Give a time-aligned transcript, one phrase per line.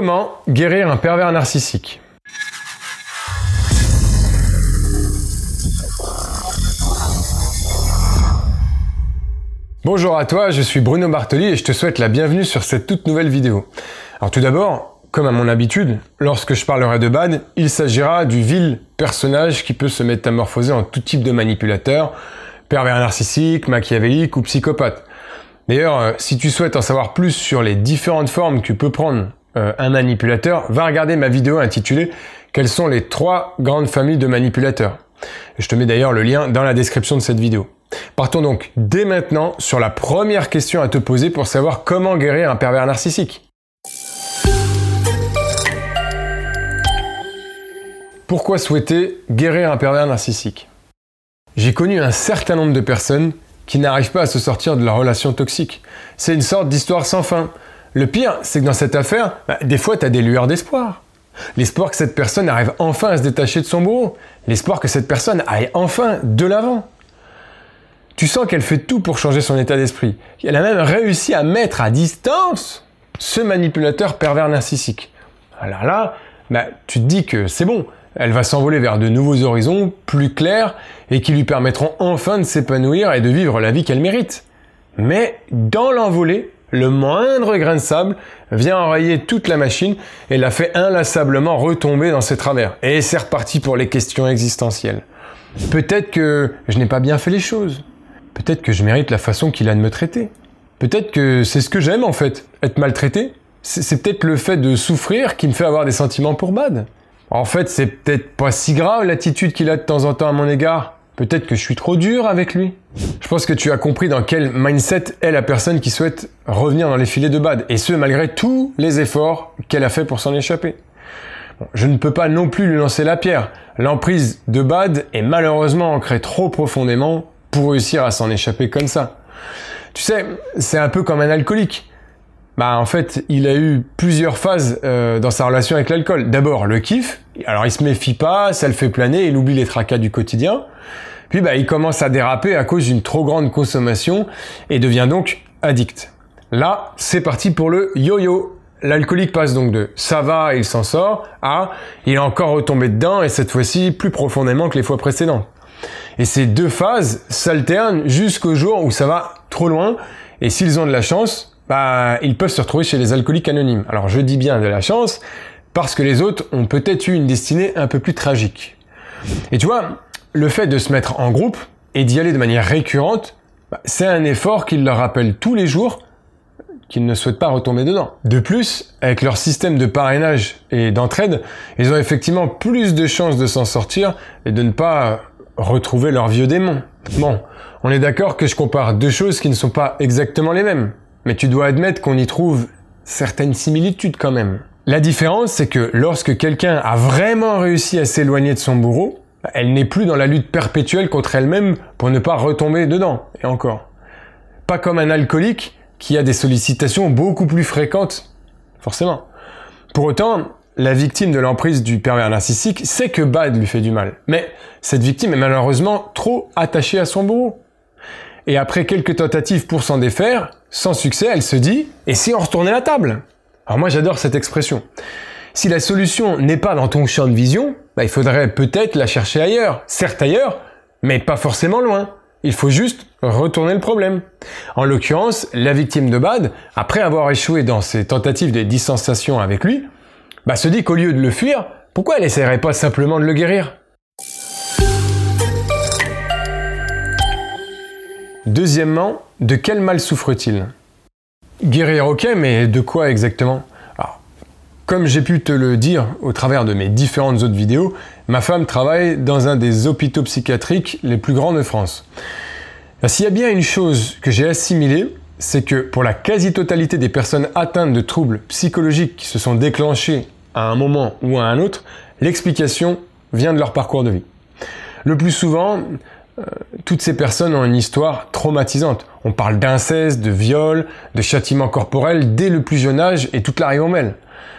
[0.00, 2.00] Comment guérir un pervers narcissique
[9.84, 12.86] Bonjour à toi, je suis Bruno Bartoli et je te souhaite la bienvenue sur cette
[12.86, 13.66] toute nouvelle vidéo.
[14.20, 18.40] Alors tout d'abord, comme à mon habitude, lorsque je parlerai de Bad, il s'agira du
[18.40, 22.12] vil personnage qui peut se métamorphoser en tout type de manipulateur,
[22.68, 25.02] pervers narcissique, machiavélique ou psychopathe.
[25.66, 29.32] D'ailleurs, euh, si tu souhaites en savoir plus sur les différentes formes que peut prendre
[29.58, 32.10] euh, un manipulateur, va regarder ma vidéo intitulée
[32.52, 34.98] Quelles sont les trois grandes familles de manipulateurs?
[35.58, 37.68] Je te mets d'ailleurs le lien dans la description de cette vidéo.
[38.14, 42.50] Partons donc dès maintenant sur la première question à te poser pour savoir comment guérir
[42.50, 43.50] un pervers narcissique.
[48.28, 50.68] Pourquoi souhaiter guérir un pervers narcissique?
[51.56, 53.32] J'ai connu un certain nombre de personnes
[53.66, 55.82] qui n'arrivent pas à se sortir de leur relation toxique.
[56.16, 57.50] C'est une sorte d'histoire sans fin.
[57.94, 61.02] Le pire, c'est que dans cette affaire, bah, des fois, tu as des lueurs d'espoir.
[61.56, 64.16] L'espoir que cette personne arrive enfin à se détacher de son bourreau.
[64.46, 66.88] L'espoir que cette personne aille enfin de l'avant.
[68.16, 70.16] Tu sens qu'elle fait tout pour changer son état d'esprit.
[70.42, 72.84] Elle a même réussi à mettre à distance
[73.18, 75.12] ce manipulateur pervers narcissique.
[75.60, 76.16] Alors là,
[76.50, 80.34] bah, tu te dis que c'est bon, elle va s'envoler vers de nouveaux horizons plus
[80.34, 80.74] clairs
[81.10, 84.44] et qui lui permettront enfin de s'épanouir et de vivre la vie qu'elle mérite.
[84.96, 88.16] Mais dans l'envolée, le moindre grain de sable
[88.52, 89.96] vient enrayer toute la machine
[90.30, 92.76] et la fait inlassablement retomber dans ses travers.
[92.82, 95.02] Et c'est reparti pour les questions existentielles.
[95.70, 97.82] Peut-être que je n'ai pas bien fait les choses.
[98.34, 100.28] Peut-être que je mérite la façon qu'il a de me traiter.
[100.78, 103.32] Peut-être que c'est ce que j'aime en fait, être maltraité.
[103.62, 106.86] C'est peut-être le fait de souffrir qui me fait avoir des sentiments pour Bad.
[107.30, 110.32] En fait, c'est peut-être pas si grave l'attitude qu'il a de temps en temps à
[110.32, 110.97] mon égard.
[111.18, 112.74] Peut-être que je suis trop dur avec lui.
[113.20, 116.88] Je pense que tu as compris dans quel mindset est la personne qui souhaite revenir
[116.88, 120.20] dans les filets de Bad, et ce malgré tous les efforts qu'elle a fait pour
[120.20, 120.76] s'en échapper.
[121.74, 123.50] je ne peux pas non plus lui lancer la pierre.
[123.78, 129.18] L'emprise de Bad est malheureusement ancrée trop profondément pour réussir à s'en échapper comme ça.
[129.94, 130.24] Tu sais,
[130.58, 131.90] c'est un peu comme un alcoolique.
[132.56, 136.30] Bah en fait, il a eu plusieurs phases euh, dans sa relation avec l'alcool.
[136.30, 139.66] D'abord le kiff, alors il se méfie pas, ça le fait planer, il oublie les
[139.66, 140.62] tracas du quotidien.
[141.28, 144.26] Puis bah il commence à déraper à cause d'une trop grande consommation
[144.70, 146.12] et devient donc addict.
[146.50, 148.54] Là, c'est parti pour le yo-yo.
[148.80, 151.72] L'alcoolique passe donc de ça va, il s'en sort à
[152.06, 155.46] il est encore retombé dedans et cette fois-ci plus profondément que les fois précédentes.
[156.18, 159.96] Et ces deux phases s'alternent jusqu'au jour où ça va trop loin.
[160.40, 163.84] Et s'ils ont de la chance, bah, ils peuvent se retrouver chez les alcooliques anonymes.
[163.88, 165.20] Alors je dis bien de la chance,
[165.74, 168.76] parce que les autres ont peut-être eu une destinée un peu plus tragique.
[169.52, 169.98] Et tu vois,
[170.32, 171.56] le fait de se mettre en groupe
[171.94, 173.36] et d'y aller de manière récurrente,
[173.70, 176.00] bah, c'est un effort qu'ils leur rappellent tous les jours
[176.88, 178.12] qu'ils ne souhaitent pas retomber dedans.
[178.24, 181.42] De plus, avec leur système de parrainage et d'entraide,
[181.78, 184.14] ils ont effectivement plus de chances de s'en sortir
[184.46, 185.20] et de ne pas
[185.56, 186.82] retrouver leur vieux démon.
[187.18, 187.40] Bon,
[187.84, 190.92] on est d'accord que je compare deux choses qui ne sont pas exactement les mêmes,
[191.24, 192.68] mais tu dois admettre qu'on y trouve
[193.04, 194.60] certaines similitudes quand même.
[194.86, 199.18] La différence, c'est que lorsque quelqu'un a vraiment réussi à s'éloigner de son bourreau,
[199.54, 203.46] elle n'est plus dans la lutte perpétuelle contre elle-même pour ne pas retomber dedans, et
[203.46, 203.88] encore.
[204.66, 208.30] Pas comme un alcoolique qui a des sollicitations beaucoup plus fréquentes,
[208.80, 209.26] forcément.
[209.94, 213.90] Pour autant, la victime de l'emprise du pervers narcissique sait que Bad lui fait du
[213.90, 214.14] mal.
[214.28, 214.48] Mais
[214.80, 217.60] cette victime est malheureusement trop attachée à son bourreau.
[218.46, 222.38] Et après quelques tentatives pour s'en défaire, sans succès, elle se dit «et si on
[222.38, 223.22] retournait la table?»
[223.66, 224.82] Alors moi j'adore cette expression.
[225.60, 229.08] Si la solution n'est pas dans ton champ de vision, bah, il faudrait peut-être la
[229.08, 229.82] chercher ailleurs.
[229.88, 230.60] Certes ailleurs,
[231.02, 232.10] mais pas forcément loin.
[232.44, 234.20] Il faut juste retourner le problème.
[234.76, 239.64] En l'occurrence, la victime de Bad, après avoir échoué dans ses tentatives de distanciation avec
[239.64, 239.82] lui,
[240.46, 243.32] bah, se dit qu'au lieu de le fuir, pourquoi elle essaierait pas simplement de le
[243.32, 243.78] guérir?
[248.46, 250.66] Deuxièmement, de quel mal souffre-t-il?
[251.64, 253.64] Guérir ok, mais de quoi exactement?
[254.88, 257.92] Comme j'ai pu te le dire au travers de mes différentes autres vidéos,
[258.26, 262.06] ma femme travaille dans un des hôpitaux psychiatriques les plus grands de France.
[263.04, 267.10] S'il y a bien une chose que j'ai assimilée, c'est que pour la quasi-totalité des
[267.10, 271.58] personnes atteintes de troubles psychologiques qui se sont déclenchés à un moment ou à un
[271.58, 271.84] autre,
[272.22, 272.98] l'explication
[273.34, 274.24] vient de leur parcours de vie.
[275.04, 275.80] Le plus souvent,
[276.38, 276.44] euh,
[276.86, 279.04] toutes ces personnes ont une histoire traumatisante.
[279.24, 283.60] On parle d'inceste, de viol, de châtiment corporel dès le plus jeune âge et toute
[283.60, 284.14] la ribambelle.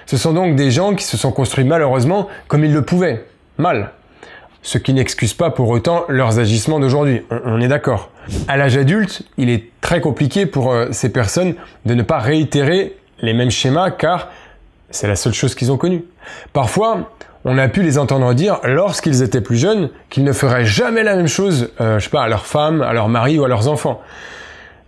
[0.06, 3.25] Ce sont donc des gens qui se sont construits malheureusement comme ils le pouvaient,
[3.57, 3.91] mal.
[4.62, 8.09] Ce qui n'excuse pas pour autant leurs agissements d'aujourd'hui, on, est d'accord.
[8.47, 11.56] À l'âge adulte, il est très compliqué pour euh, ces personnes
[11.86, 14.30] de ne pas réitérer les mêmes schémas car
[14.91, 16.03] C'est la seule chose qu'ils ont connue.
[16.51, 17.12] Parfois,
[17.45, 21.15] on a pu les entendre dire, lorsqu'ils étaient plus jeunes, qu'ils ne feraient jamais la
[21.15, 23.69] même chose, euh, je sais pas, à leur femme, à leur mari ou à leurs
[23.69, 24.01] enfants.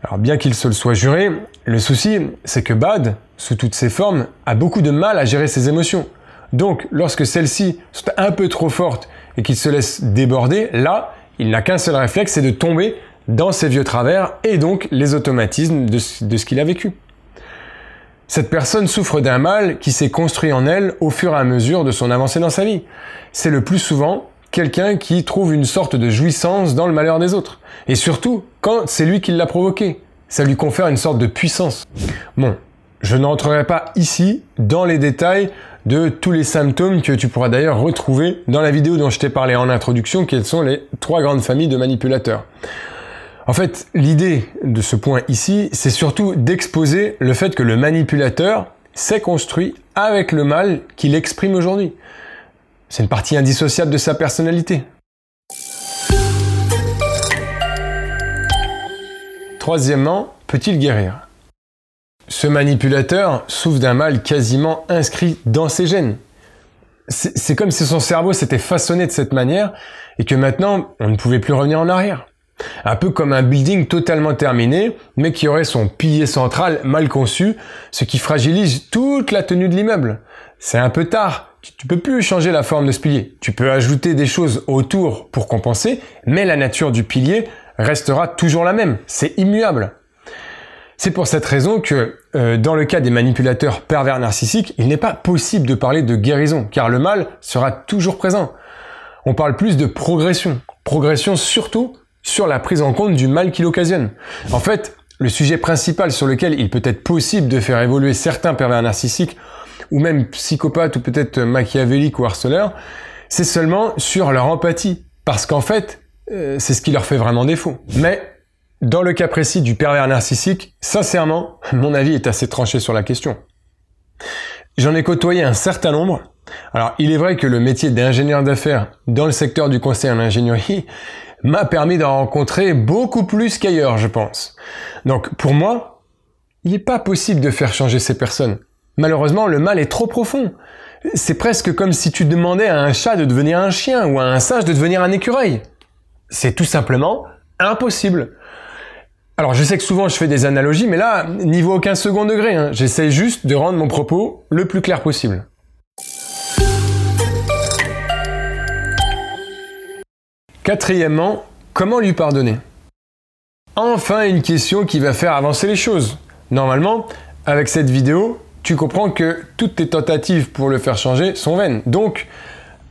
[0.03, 1.29] Alors bien qu'ils se le soient juré,
[1.65, 5.47] le souci, c'est que Bad, sous toutes ses formes, a beaucoup de mal à gérer
[5.47, 6.07] ses émotions.
[6.53, 9.07] Donc, lorsque celles-ci sont un peu trop fortes
[9.37, 12.95] et qu'il se laisse déborder, là, il n'a qu'un seul réflexe, c'est de tomber
[13.27, 16.93] dans ses vieux travers et donc les automatismes de, ce qu'il a vécu.
[18.27, 21.83] Cette personne souffre d'un mal qui s'est construit en elle au fur et à mesure
[21.83, 22.81] de son avancée dans sa vie.
[23.33, 27.33] C'est le plus souvent quelqu'un qui trouve une sorte de jouissance dans le malheur des
[27.33, 27.59] autres.
[27.87, 29.99] Et surtout, quand c'est lui qui l'a provoqué.
[30.29, 31.83] Ça lui confère une sorte de puissance.
[32.37, 32.55] Bon,
[33.01, 35.49] je n'entrerai pas ici dans les détails
[35.85, 39.29] de tous les symptômes que tu pourras d'ailleurs retrouver dans la vidéo dont je t'ai
[39.29, 42.45] parlé en introduction, quelles sont les trois grandes familles de manipulateurs.
[43.47, 48.67] En fait, l'idée de ce point ici, c'est surtout d'exposer le fait que le manipulateur
[48.93, 51.93] s'est construit avec le mal qu'il exprime aujourd'hui.
[52.87, 54.83] C'est une partie indissociable de sa personnalité.
[59.61, 61.27] Troisièmement, peut-il guérir?
[62.27, 66.17] Ce manipulateur souffre d'un mal quasiment inscrit dans ses gènes.
[67.09, 69.73] C'est comme si son cerveau s'était façonné de cette manière
[70.17, 72.25] et que maintenant on ne pouvait plus revenir en arrière.
[72.85, 77.55] Un peu comme un building totalement terminé, mais qui aurait son pilier central mal conçu,
[77.91, 80.21] ce qui fragilise toute la tenue de l'immeuble.
[80.57, 83.37] C'est un peu tard, tu, peux plus changer la forme de ce pilier.
[83.41, 87.47] Tu peux ajouter des choses autour pour compenser, mais la nature du pilier
[87.83, 88.97] restera toujours la même.
[89.07, 89.93] C'est immuable.
[90.97, 94.97] C'est pour cette raison que euh, dans le cas des manipulateurs pervers narcissiques, il n'est
[94.97, 98.53] pas possible de parler de guérison, car le mal sera toujours présent.
[99.25, 100.61] On parle plus de progression.
[100.83, 104.11] Progression surtout sur la prise en compte du mal qu'il occasionne.
[104.51, 108.53] En fait, le sujet principal sur lequel il peut être possible de faire évoluer certains
[108.53, 109.37] pervers narcissiques,
[109.89, 112.73] ou même psychopathes, ou peut-être machiavéliques ou harceleurs,
[113.29, 115.05] c'est seulement sur leur empathie.
[115.25, 116.00] Parce qu'en fait,
[116.31, 117.77] euh, c'est ce qui leur fait vraiment défaut.
[117.95, 118.21] Mais,
[118.81, 123.03] dans le cas précis du pervers narcissique, sincèrement, mon avis est assez tranché sur la
[123.03, 123.37] question.
[124.77, 126.21] J'en ai côtoyé un certain nombre.
[126.73, 130.19] Alors, il est vrai que le métier d'ingénieur d'affaires dans le secteur du conseil en
[130.19, 130.85] ingénierie
[131.43, 134.55] m'a permis d'en rencontrer beaucoup plus qu'ailleurs, je pense.
[135.05, 136.03] Donc pour moi,
[136.63, 138.59] il n'est pas possible de faire changer ces personnes.
[138.97, 140.53] Malheureusement, le mal est trop profond.
[141.15, 144.23] C'est presque comme si tu demandais à un chat de devenir un chien ou à
[144.23, 145.61] un singe de devenir un écureuil.
[146.33, 147.25] C'est tout simplement
[147.59, 148.37] impossible.
[149.35, 152.55] Alors je sais que souvent je fais des analogies, mais là, niveau aucun second degré,
[152.55, 152.69] hein.
[152.71, 155.45] j'essaie juste de rendre mon propos le plus clair possible.
[160.63, 161.43] Quatrièmement,
[161.73, 162.57] comment lui pardonner?
[163.75, 166.17] Enfin une question qui va faire avancer les choses.
[166.49, 167.07] Normalement,
[167.45, 171.81] avec cette vidéo, tu comprends que toutes tes tentatives pour le faire changer sont vaines.
[171.85, 172.27] Donc,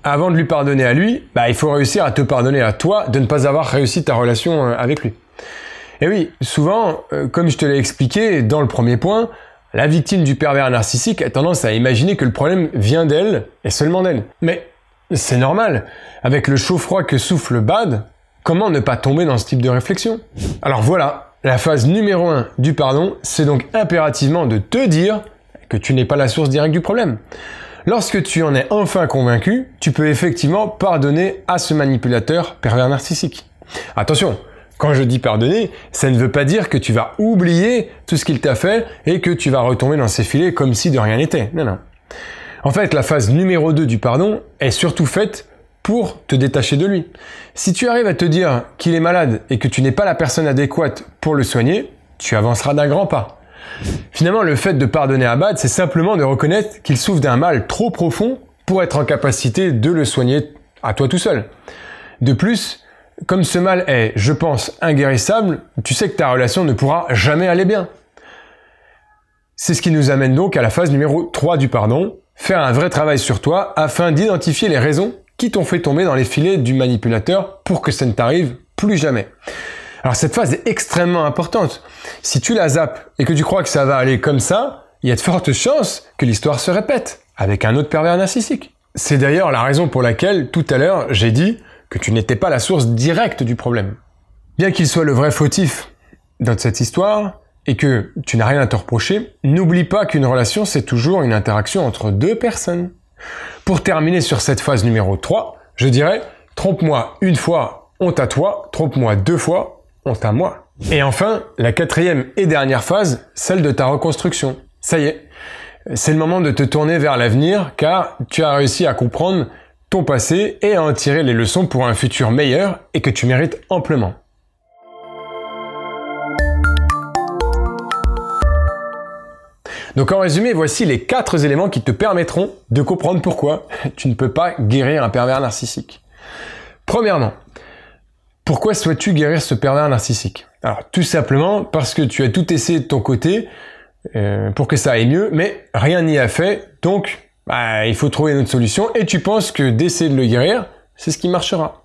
[0.05, 3.06] avant de lui pardonner à lui, bah, il faut réussir à te pardonner à toi
[3.08, 5.12] de ne pas avoir réussi ta relation euh, avec lui.
[6.00, 9.29] Et oui, souvent, euh, comme je te l'ai expliqué dans le premier point,
[9.75, 13.70] la victime du pervers narcissique a tendance à imaginer que le problème vient d'elle et
[13.70, 14.25] seulement d'elle.
[14.41, 14.67] Mais
[15.12, 15.87] c'est normal.
[16.23, 18.05] Avec le chaud-froid que souffle Bad,
[18.43, 20.20] comment ne pas tomber dans ce type de réflexion?
[20.62, 25.23] Alors voilà, la phase numéro 1 du pardon, c'est donc impérativement de te dire
[25.69, 27.19] que tu n'es pas la source directe du problème.
[27.91, 33.50] Lorsque tu en es enfin convaincu, tu peux effectivement pardonner à ce manipulateur pervers narcissique.
[33.97, 34.38] Attention,
[34.79, 38.25] quand je dis pardonner, ça ne veut pas dire que tu vas oublier tout ce
[38.25, 41.17] qu'il t'a fait et que tu vas retomber dans ses filets comme si de rien
[41.17, 41.50] n'était.
[41.53, 41.79] Non, non.
[42.62, 45.49] En fait, la phase numéro 2 du pardon est surtout faite
[45.83, 47.09] pour te détacher de lui.
[47.57, 50.14] Si tu arrives à te dire qu'il est malade et que tu n'es pas la
[50.14, 53.39] personne adéquate pour le soigner, tu avanceras d'un grand pas.
[54.12, 57.67] Finalement, le fait de pardonner à Bad, c'est simplement de reconnaître qu'il souffre d'un mal
[57.67, 60.52] trop profond pour être en capacité de le soigner
[60.83, 61.45] à toi tout seul.
[62.21, 62.85] De plus,
[63.26, 67.49] comme ce mal est, je pense, inguérissable, tu sais que ta relation ne pourra jamais
[67.49, 67.88] aller bien.
[69.57, 72.73] C'est ce qui nous amène donc à la phase numéro 3 du pardon, faire un
[72.73, 76.57] vrai travail sur toi afin d'identifier les raisons qui t'ont fait tomber dans les filets
[76.57, 79.29] du manipulateur pour que ça ne t'arrive plus jamais.
[80.02, 81.83] Alors cette phase est extrêmement importante.
[82.23, 85.09] Si tu la zappes et que tu crois que ça va aller comme ça, il
[85.09, 88.75] y a de fortes chances que l'histoire se répète avec un autre pervers narcissique.
[88.95, 92.50] C'est d'ailleurs la raison pour laquelle tout à l'heure j'ai dit que tu n'étais pas
[92.50, 93.97] la source directe du problème.
[94.59, 95.90] Bien qu'il soit le vrai fautif
[96.38, 100.64] dans cette histoire, et que tu n'as rien à te reprocher, n'oublie pas qu'une relation,
[100.64, 102.90] c'est toujours une interaction entre deux personnes.
[103.64, 106.23] Pour terminer sur cette phase numéro 3, je dirais,
[106.54, 109.80] trompe-moi une fois, honte à toi, trompe-moi deux fois,
[110.90, 114.57] Et enfin, la quatrième et dernière phase, celle de ta reconstruction.
[114.80, 115.28] Ça y est,
[115.95, 119.47] c'est le moment de te tourner vers l'avenir car tu as réussi à comprendre
[119.90, 123.26] ton passé et à en tirer les leçons pour un futur meilleur et que tu
[123.26, 124.14] mérites amplement.
[129.97, 133.66] Donc en résumé, voici les quatre éléments qui te permettront de comprendre pourquoi
[133.97, 136.02] tu ne peux pas guérir un pervers narcissique.
[136.87, 137.33] Premièrement,
[138.44, 142.80] pourquoi souhaites-tu guérir ce pervers narcissique Alors tout simplement parce que tu as tout essayé
[142.80, 143.49] de ton côté
[144.16, 148.09] euh, pour que ça aille mieux, mais rien n'y a fait, donc bah, il faut
[148.09, 150.66] trouver une autre solution et tu penses que d'essayer de le guérir,
[150.97, 151.85] c'est ce qui marchera.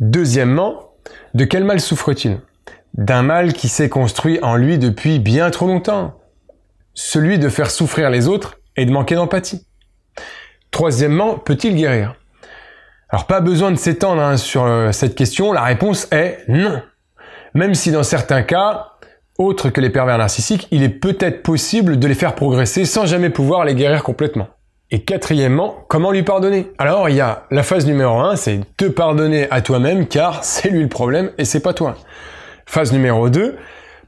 [0.00, 0.90] Deuxièmement,
[1.34, 2.40] de quel mal souffre-t-il?
[2.94, 6.18] D'un mal qui s'est construit en lui depuis bien trop longtemps
[6.94, 9.66] celui de faire souffrir les autres et de manquer d'empathie.
[10.70, 12.16] Troisièmement, peut-il guérir?
[13.16, 16.82] Alors pas besoin de s'étendre hein, sur euh, cette question, la réponse est non.
[17.54, 18.88] Même si dans certains cas,
[19.38, 23.30] autres que les pervers narcissiques, il est peut-être possible de les faire progresser sans jamais
[23.30, 24.48] pouvoir les guérir complètement.
[24.90, 26.70] Et quatrièmement, comment lui pardonner?
[26.76, 30.68] Alors il y a la phase numéro 1, c'est te pardonner à toi-même car c'est
[30.68, 31.94] lui le problème et c'est pas toi.
[32.66, 33.56] Phase numéro 2,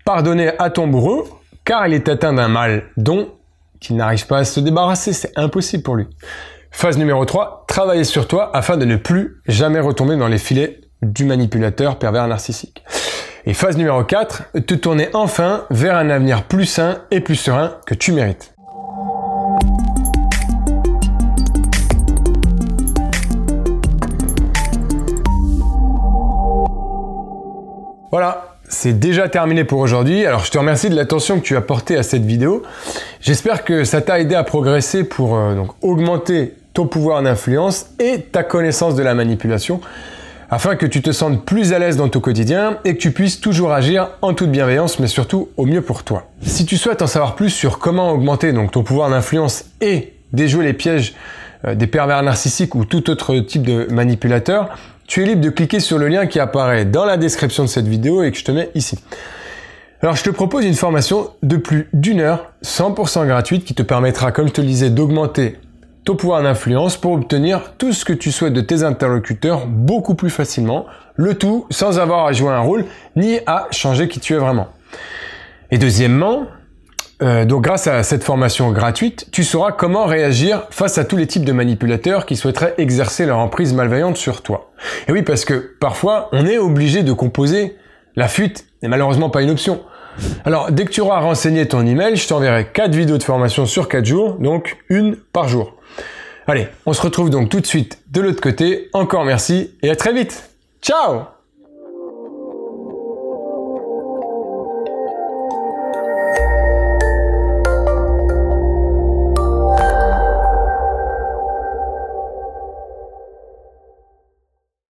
[0.05, 1.27] pardonner à ton bourreau
[1.65, 3.31] car il est atteint d'un mal dont
[3.89, 6.09] il n'arrive pas à se débarrasser, c'est impossible pour lui.
[6.71, 10.81] Phase numéro 3, travailler sur toi afin de ne plus jamais retomber dans les filets
[11.03, 12.85] du manipulateur pervers narcissique.
[13.47, 17.79] Et phase numéro 4, te tourner enfin vers un avenir plus sain et plus serein
[17.87, 18.55] que tu mérites.
[28.11, 28.48] Voilà,
[28.79, 30.25] c'est déjà terminé pour aujourd'hui.
[30.25, 32.63] Alors je te remercie de l'attention que tu as portée à cette vidéo.
[33.21, 38.21] J'espère que ça t'a aidé à progresser pour euh, donc, augmenter ton pouvoir d'influence et
[38.21, 39.81] ta connaissance de la manipulation
[40.49, 43.41] afin que tu te sentes plus à l'aise dans ton quotidien et que tu puisses
[43.41, 46.29] toujours agir en toute bienveillance mais surtout au mieux pour toi.
[46.43, 50.65] Si tu souhaites en savoir plus sur comment augmenter donc ton pouvoir d'influence et déjouer
[50.65, 51.17] les pièges
[51.67, 54.69] euh, des pervers narcissiques ou tout autre type de manipulateur,
[55.09, 57.89] tu es libre de cliquer sur le lien qui apparaît dans la description de cette
[57.89, 58.99] vidéo et que je te mets ici.
[60.03, 64.33] Alors je te propose une formation de plus d'une heure, 100% gratuite, qui te permettra,
[64.33, 65.57] comme je te le disais, d'augmenter
[66.05, 70.31] ton pouvoir d'influence pour obtenir tout ce que tu souhaites de tes interlocuteurs beaucoup plus
[70.31, 70.85] facilement,
[71.17, 72.85] le tout sans avoir à jouer un rôle
[73.17, 74.69] ni à changer qui tu es vraiment.
[75.71, 76.47] Et deuxièmement,
[77.21, 81.27] euh, donc grâce à cette formation gratuite, tu sauras comment réagir face à tous les
[81.27, 84.71] types de manipulateurs qui souhaiteraient exercer leur emprise malveillante sur toi.
[85.09, 87.77] Et oui, parce que parfois, on est obligé de composer.
[88.15, 89.81] La fuite n'est malheureusement pas une option.
[90.45, 93.89] Alors, dès que tu auras renseigné ton email, je t'enverrai 4 vidéos de formation sur
[93.89, 95.75] 4 jours, donc une par jour.
[96.47, 98.89] Allez, on se retrouve donc tout de suite de l'autre côté.
[98.93, 100.51] Encore merci et à très vite.
[100.81, 101.38] Ciao